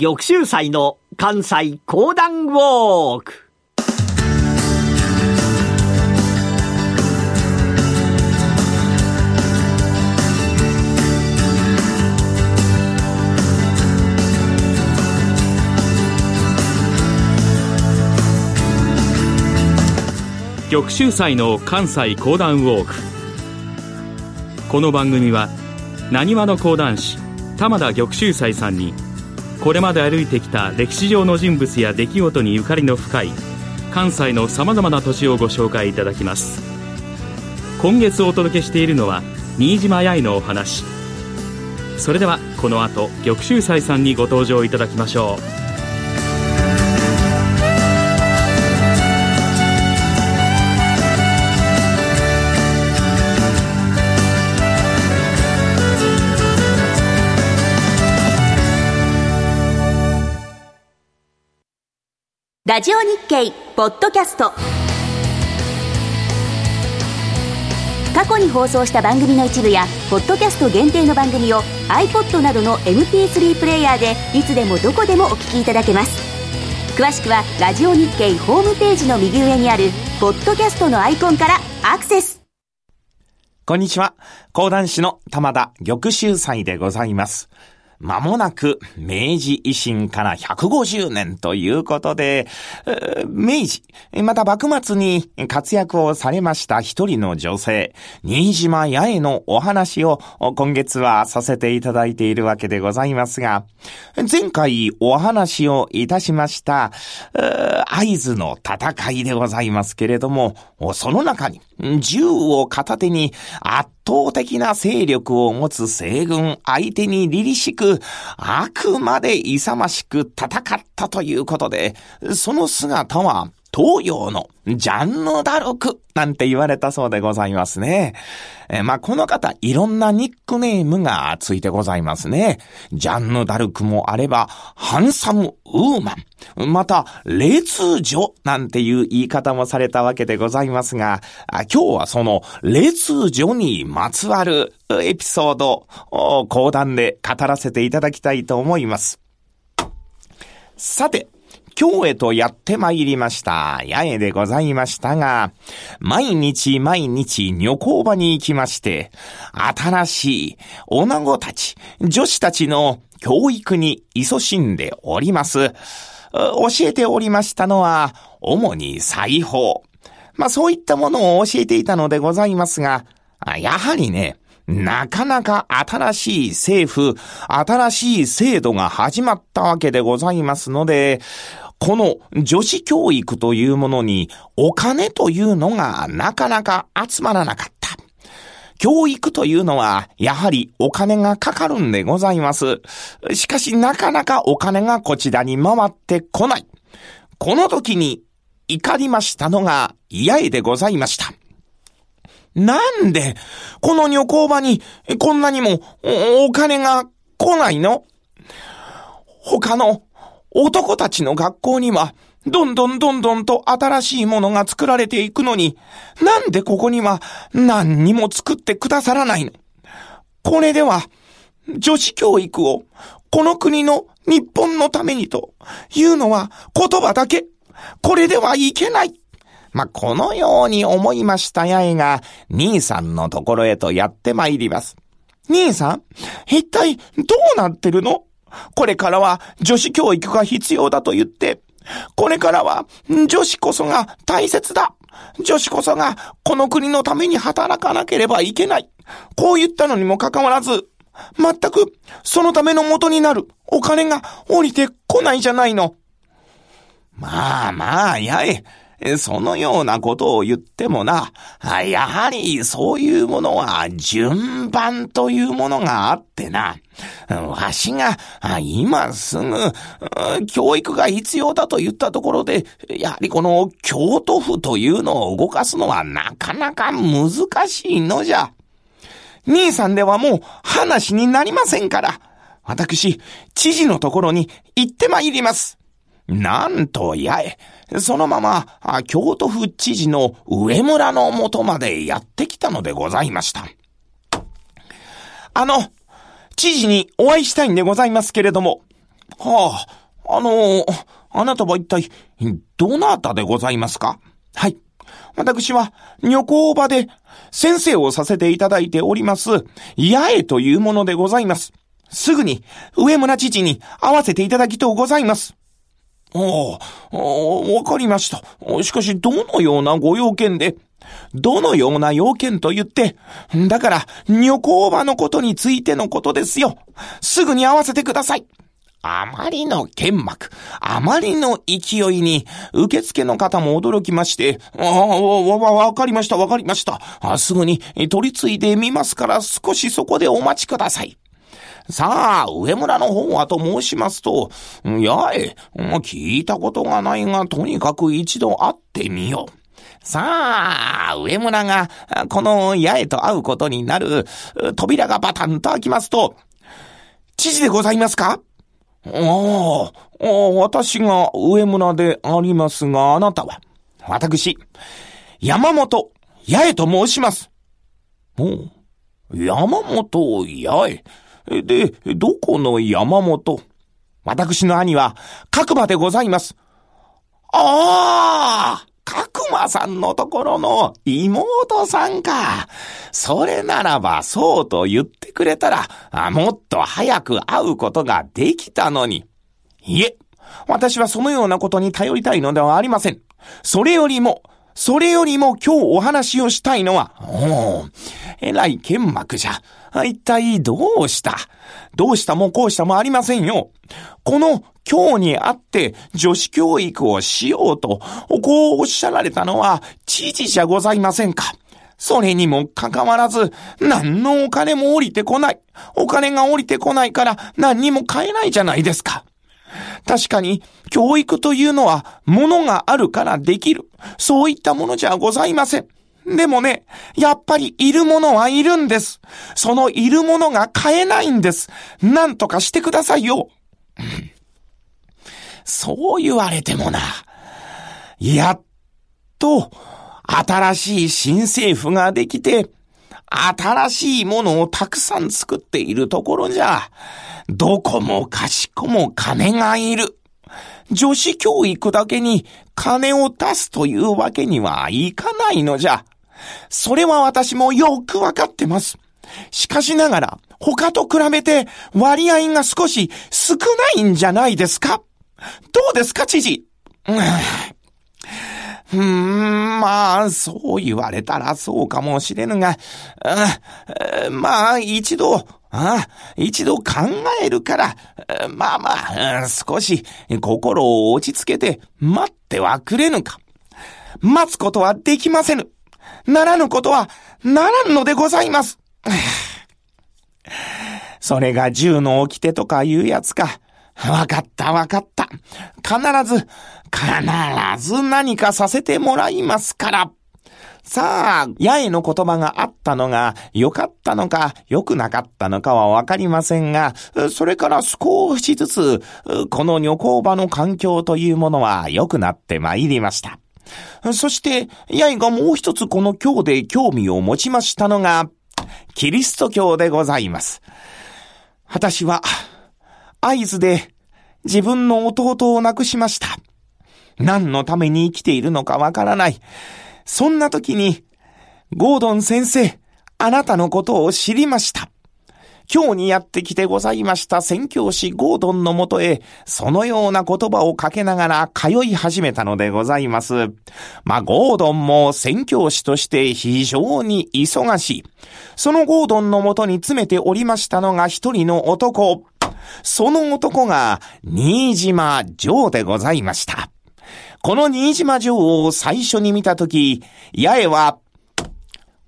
[0.00, 3.50] 玉州祭の関西講談ウォーク。
[20.70, 22.94] 玉州祭の関西講談ウォーク。
[24.70, 25.50] この番組は
[26.10, 27.18] なにわの講談師
[27.58, 28.94] 玉田玉州祭さんに
[29.60, 33.30] これまで歩いてきた歴史上の人物や出来事にゆかりの深い
[33.90, 36.62] 関西のさまざまな土地をご紹介いただきます。
[37.82, 39.22] 今月お届けしているのは
[39.58, 40.84] 新島八重のお話。
[41.98, 45.59] それではこの後玉秀斎さんにご登場いただきましょう。
[62.70, 64.52] ラジオ日経ポッドキャスト。
[68.14, 76.22] 過去に放送した番組の一部やポッドキャスト限定の番組を iPod などの MP3 プレイヤーでいつでもどこでもお聞きいただけます。
[76.96, 82.40] 詳しくはラジオ日経ホームページの右上にあるポッドキャストのアイコンからアクセス。
[83.66, 84.14] こんにちは。
[84.52, 87.50] 講談師の玉田玉秀祭でございます。
[88.00, 92.46] まもなく明治維新から150年ということで、
[93.28, 93.82] 明治、
[94.22, 100.18] また幕末に活躍をされました一人の女性、新島八重のお話を
[100.56, 103.66] 今月はさせていただいているわけでございますが、
[104.30, 106.92] 前回お話をいたしました、
[107.86, 110.56] 合図の戦いでございますけれども、
[110.94, 111.60] その中に
[112.00, 118.00] 銃を片手に圧倒的な勢力を持つ西軍相手に凛々しく、
[118.36, 121.94] あくまで勇ましく戦ったということで、
[122.34, 128.14] その姿は東洋のジャンヌ・ダルクなんて言われたそうでございますね。
[128.68, 132.58] えまあ、この方、いろんなニックネームがついてございますね。
[132.92, 136.16] ジャンヌ・ダルクもあれば、ハンサム・ウーマ
[136.64, 141.20] ン、また、列女なんていう言い方もされたわけでございますが、
[141.72, 149.20] 今日はその列女にまつわるエピソードを講談で語らせていただきたいと思います。
[150.76, 151.28] さて、
[151.80, 155.52] 今日へとやって参りました、八重でございましたが、
[155.98, 159.10] 毎日毎日女工場に行きまして、
[159.54, 160.58] 新しい
[160.88, 165.72] 女子たち、女子たちの教育に勤しんでおります。
[166.32, 169.82] 教えておりましたのは、主に裁縫。
[170.34, 173.06] まあそういったものを教えていたのでございますが、
[173.58, 174.36] やはりね、
[174.66, 177.16] なかなか新しい政府、
[177.48, 181.22] 新しい制度が始まったわけでございますので、
[181.80, 187.90] この女子教育というものにお金というのがなかなか集まらなかった。
[188.78, 192.80] 教育というのは、やはりお金がかかるんでございます。
[193.34, 196.66] しかしなかなかお金がこちらに回ってこない。
[197.38, 198.22] この時に
[198.68, 201.32] 怒りましたのが八重でございました。
[202.54, 203.36] なんで、
[203.80, 204.82] この女工場に
[205.18, 205.80] こんなにも
[206.46, 207.04] お金が
[207.38, 208.04] 来ないの？
[209.42, 210.02] 他の
[210.52, 212.14] 男たちの学校には、
[212.46, 215.76] どんどんどんどんと新しいものが作られていくのに、
[216.22, 217.20] なんでここには
[217.52, 219.52] 何にも作ってくださらないの？
[220.42, 221.02] これでは、
[221.78, 222.84] 女子教育を
[223.30, 225.52] この国の日本のためにと
[225.94, 227.44] いうのは言葉だけ。
[228.02, 229.14] これではいけない。
[229.72, 234.96] まあ、このように思いました八重が、兄さんのところへとやって参ります。
[235.48, 236.02] 兄さん、
[236.46, 237.02] 一体ど
[237.54, 238.24] うなってるの？
[238.74, 241.62] これからは女子教育が必要だと言って、
[242.16, 244.94] これからは女子こそが大切だ。
[245.42, 248.90] 女子こそがこの国のために働かなければいけない。
[249.36, 250.88] こう言ったのにもかかわらず、
[251.36, 255.96] 全くそのための元になるお金が降りてこないじゃないの。
[257.16, 258.64] まあまあ、やえ。
[259.16, 261.32] そのようなことを言ってもな、
[261.84, 266.76] やはりそういうものは順番というものがあってな、
[267.28, 268.18] わしが
[268.60, 269.56] 今すぐ
[270.46, 277.30] 教育が必要だと言ったところで、やはりこの京都府というのを動かすのはなかなか難
[277.68, 278.52] しいのじゃ。
[279.46, 282.20] 兄さんではもう話になりませんから、
[282.62, 283.20] 私、
[283.54, 285.79] 知事のところに行ってまいります。
[286.30, 287.58] なんとやえ、
[287.98, 288.66] そのまま、
[289.06, 293.66] 京都府知事の上村の元までやってきたのでございました。
[295.52, 295.88] あの、
[296.54, 298.82] 知事にお会いしたいんでございますけれども、
[299.38, 299.86] は
[300.24, 300.86] あ、あの
[301.30, 302.08] あなたは一体、
[302.76, 304.20] どなたでございますか？
[304.54, 304.76] はい。
[305.36, 305.92] 私は、
[306.22, 307.08] 女工場で
[307.50, 309.64] 先生をさせていただいております、
[309.96, 311.72] 八重というものでございます。
[312.10, 312.62] すぐに、
[312.96, 315.54] 上村知事に会わせていただきとうございます。
[316.34, 316.78] お
[317.12, 318.42] お、わかりました。
[318.82, 320.76] しかし、どのようなご用件で、
[321.34, 323.16] どのような要件と言って、
[323.68, 326.76] だから、女工場のことについてのことですよ。
[327.20, 328.46] すぐに会わせてください。
[329.02, 337.00] あまりの剣幕、あまりの勢いに、受付の方も驚きまして、ああ、わ、わかりました、わかりました。
[337.38, 337.80] すぐに
[338.10, 341.16] 取り継いでみますから少しそこでお待ちください。
[341.90, 344.50] さあ、上村の方はと申しますと、
[344.84, 349.52] やえ、聞いたことがないが、とにかく一度会ってみよう。
[350.02, 350.20] さ
[351.10, 351.88] あ、上村が、
[352.28, 354.26] この八重と会うことになる、
[354.76, 356.36] 扉がバタンと開きますと、
[357.36, 358.40] 知事でございますか？
[359.06, 359.92] ああ、
[360.54, 363.60] 私が上村でありますが、あなたは、
[364.06, 364.58] 私、
[365.40, 366.10] 山本
[366.46, 367.50] 八重と申します。
[368.38, 368.68] お
[369.34, 371.04] 山本八重。
[371.46, 373.60] で、どこの山本？
[374.24, 375.16] 私の兄は、
[375.50, 376.54] 角馬でございます。
[377.52, 382.68] ああ角馬さんのところの妹さんか。
[383.10, 389.24] それならばそうと言ってくれたら、もっと早く会うことができたのに。
[389.82, 390.16] いえ、
[390.68, 393.20] 私はそのようなことに頼りたいのではありません。
[393.62, 394.42] それよりも、
[394.74, 397.84] それよりも今日お話をしたいのは、お
[398.40, 399.62] えらい剣幕じゃ。
[400.04, 401.36] 一体どうした？
[401.96, 403.70] どうしたもこうしたもありませんよ。
[404.22, 408.00] この今日にあって女子教育をしようと、
[408.42, 411.52] こうおっしゃられたのは知事じゃございませんか。
[411.98, 415.60] それにもかかわらず、何のお金も降りてこない。
[415.96, 419.24] お金が降りてこないから何にも買えないじゃないですか。
[420.06, 423.88] 確かに、教育というのは、物があるからできる。
[424.18, 425.88] そういったものじゃございません。
[426.26, 426.84] でもね、
[427.16, 429.20] やっぱりいるものはいるんです。
[429.54, 431.70] そのいるものが買えないんです。
[432.02, 433.48] なんとかしてくださいよ。
[435.64, 437.00] そう言われてもな。
[438.18, 438.62] やっ
[439.38, 439.70] と、
[440.24, 442.68] 新しい新政府ができて、
[443.30, 446.82] 新しいものをたくさん作っているところじゃ、
[447.48, 450.18] どこもかしこも金がいる。
[450.90, 452.44] 女子教育だけに
[452.74, 456.04] 金を出すというわけにはいかないのじゃ。
[456.68, 458.98] それは私もよくわかってます。
[459.52, 465.02] しかしながら、他と比べて割合が少し少ないんじゃないですか
[465.72, 466.64] どうですか、知事？
[468.92, 469.29] うん、
[470.28, 472.76] そう言われたらそうかもしれぬが、
[474.30, 476.06] まあ、一度、あ
[476.36, 476.84] 一度考
[477.42, 477.96] えるから、
[478.48, 480.04] まあまあ、少し
[480.40, 483.38] 心を落ち着けて待ってはくれぬか。
[484.20, 485.68] 待つことはできませぬ。
[486.26, 487.08] ならぬことは
[487.44, 488.78] ならんのでございます。
[491.20, 493.60] それが銃の掟とかいうやつか。
[494.08, 495.28] わかったわかった。
[495.82, 496.46] 必ず、
[496.90, 500.10] 必ず何かさせてもらいますから。
[500.82, 506.94] さあ、八重の言葉があったのが良かったのか良くなかったのかはわかりませんが、
[507.30, 509.02] それから少しずつ、
[509.50, 513.38] この女工場の環境というものは良くなって参りました。
[514.12, 518.28] そして、八重がもう一つこの今日で興味を持ちましたのが、
[518.94, 520.62] キリスト教でございます。
[521.68, 522.22] 私は、
[523.20, 523.94] 合図で
[524.44, 526.28] 自分の弟を亡くしました。
[527.18, 529.40] 何のために生きているのかわからない。
[530.04, 531.04] そんな時に、
[531.76, 532.78] ゴードン先生、
[533.18, 534.90] あなたのことを知りました。
[535.72, 543.52] 今日にやってきてございました宣教師ゴードンのもとへ、そのような言葉をかけながら通い始めたのでございます。
[544.02, 548.04] まあ、ゴードンも宣教師として非常に忙しい。
[548.56, 552.24] そのゴードンのもとに詰めておりましたのが一人の男。
[552.82, 556.70] その男が、新島城でございました。
[557.42, 560.02] この新島城を最初に見たとき、
[560.36, 560.98] 八重は、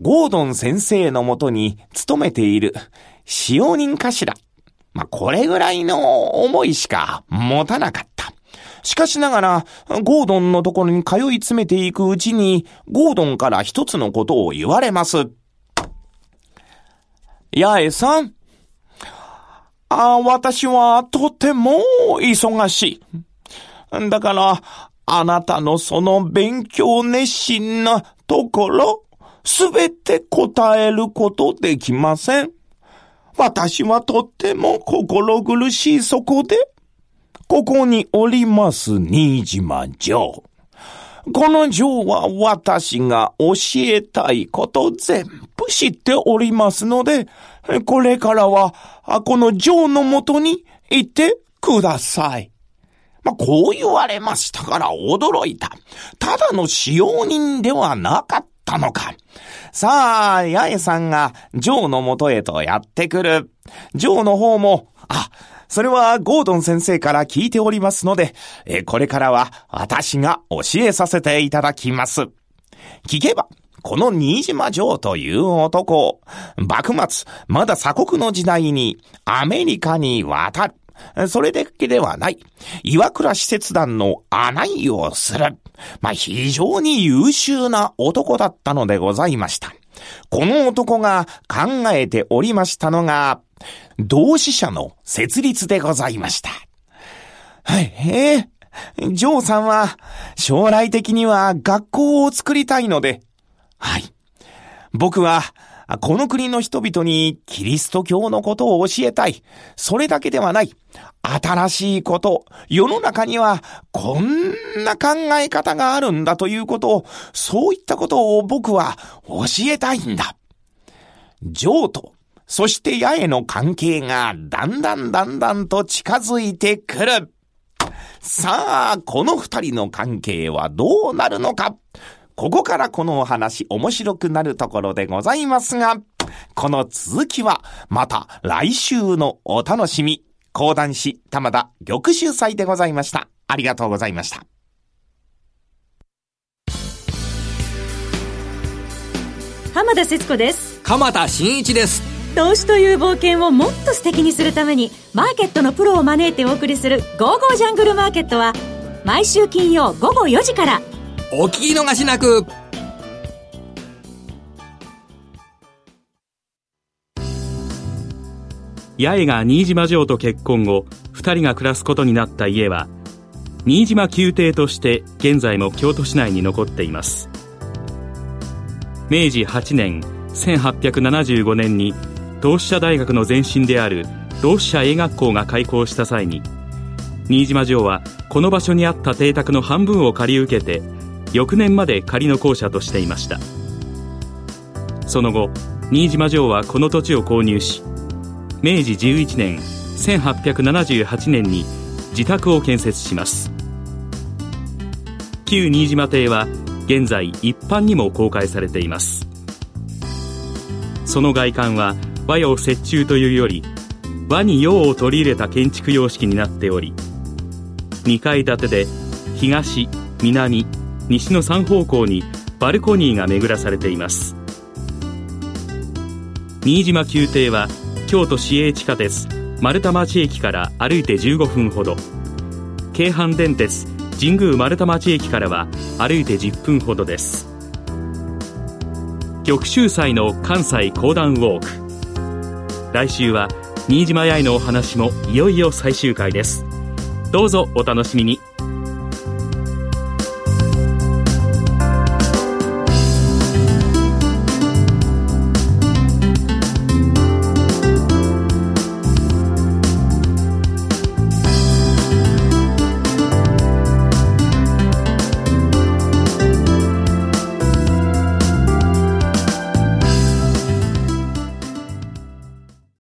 [0.00, 2.74] ゴードン先生のもとに勤めている
[3.24, 4.34] 使用人かしら。
[4.92, 8.32] まあ、これぐらいの思いしか持たなかった。
[8.82, 9.66] しかしながら、
[10.02, 15.30] ゴードンのところに通い詰めていくうちに、ゴードンから一つのことを言われます。
[17.54, 18.34] 八重さん。
[19.90, 21.82] あ、私はとても
[22.20, 22.82] 忙し
[23.92, 24.08] い。
[24.08, 24.62] だから、
[25.04, 29.02] あなたのその勉強熱心なところ、
[29.44, 32.50] すべて答えることできません。
[33.36, 36.56] 私はとっても心苦しいそこで。
[37.48, 40.44] ここにおります新島城。
[41.34, 47.28] この城は私が教えたいこと全部知っておりますので、
[47.84, 48.74] これからは、
[49.24, 52.50] この城のもとに行ってください。
[53.22, 55.70] まあ、こう言われましたから驚いた。
[56.18, 59.12] ただの使用人ではなかったのか。
[59.72, 63.50] さあ、八重さんが、ジョーの元へとやってくる。
[63.94, 65.30] ジョーの方も、あ、
[65.68, 68.34] それはゴードン先生から聞いておりますので、
[68.86, 72.22] これからは私が教えさせていただきます。
[73.06, 73.46] 聞けば、
[73.82, 76.20] この新島城という男、
[76.56, 80.74] 幕末、まだ鎖国の時代にアメリカに渡る。
[81.28, 82.38] それだけではない。
[82.82, 85.56] 岩倉施設団の案内をする。
[86.00, 89.72] まあ、非常に優秀な男だったのでございました。
[90.28, 93.40] この男が考えておりましたのが、
[93.98, 96.50] 同志社の設立でございました。
[97.64, 99.98] はい、ええー、ジョーさんは
[100.36, 103.20] 将来的には学校を作りたいので、
[103.80, 104.04] はい。
[104.92, 105.42] 僕は
[105.98, 109.42] この国の人々にキリスト教のことを教えたい。
[109.74, 110.72] それだけではない。
[111.22, 114.50] 新しいこと、世の中にはこん
[114.84, 118.96] な考え方があるんだということを、そういったことを僕は
[119.26, 120.36] 教えたいんだ。
[121.42, 122.12] ジョーと、
[122.46, 127.32] そして八重の関係がだんだんだんだんと近づいてくる。
[128.20, 131.74] さあ、この二人の関係はどうなるのか。
[132.40, 135.98] ここからこのお話面白くなるところでございますが、
[136.54, 140.24] この続きはまた来週のお楽しみ。
[140.54, 143.28] 講談師玉田玉秀祭でございました。
[143.46, 144.40] ありがとうございました。
[149.74, 150.80] 浜田節子です。
[150.82, 152.02] 鎌田新一です。
[152.34, 158.54] 投資という冒険をもっと素敵にするために、マーケットのプロを招いてお送りする、ゴーゴージャングルマーケットは、
[159.04, 160.80] 毎週金曜午後4時から、
[161.32, 162.44] お聞き逃しなく。
[168.98, 172.88] 八重が新島城と結婚後二人が暮らすことになった家は
[173.64, 177.30] 新島宮廷として現在も京都市内に残っています。
[179.08, 180.00] 明治8年
[180.34, 181.94] 1875年に
[182.40, 184.04] 同志社大学の前身である
[184.42, 186.42] 同志社英学校が開校した際に
[187.28, 190.82] 新島城はこの場所にあった邸宅の半分を借り受けて
[191.32, 193.38] 翌年まで仮の校舎としていました。
[195.06, 195.50] その後
[195.90, 197.82] 新島城はこの土地を購入し
[198.62, 201.64] 明治11年1878年に
[202.10, 203.50] 自宅を建設します。
[205.46, 206.46] 旧新島邸は
[206.86, 209.26] 現在一般にも公開されています。
[211.04, 211.96] その外観は
[212.28, 213.64] 和洋折衷というより
[214.28, 216.94] 和に洋を取り入れた建築様式になっており
[218.04, 218.86] 2階建てで
[219.40, 219.88] 東
[220.22, 220.64] 南
[221.10, 222.22] 西の3方向に
[222.60, 224.36] バルコニーが巡らされています。
[226.62, 227.66] 新島宮邸は
[228.06, 229.26] 京都市営地下鉄
[229.60, 231.96] 丸太町駅から歩いて15分ほど。
[232.92, 233.86] 京阪電鉄
[234.20, 235.66] 神宮丸太町駅からは
[235.98, 237.48] 歩いて10分ほどです。
[239.44, 242.92] 玉州祭の関西講談ウォーク。
[242.94, 243.48] 来週は
[243.88, 246.64] 新島八重のお話もいよいよ最終回です。
[247.32, 248.38] どうぞお楽しみに。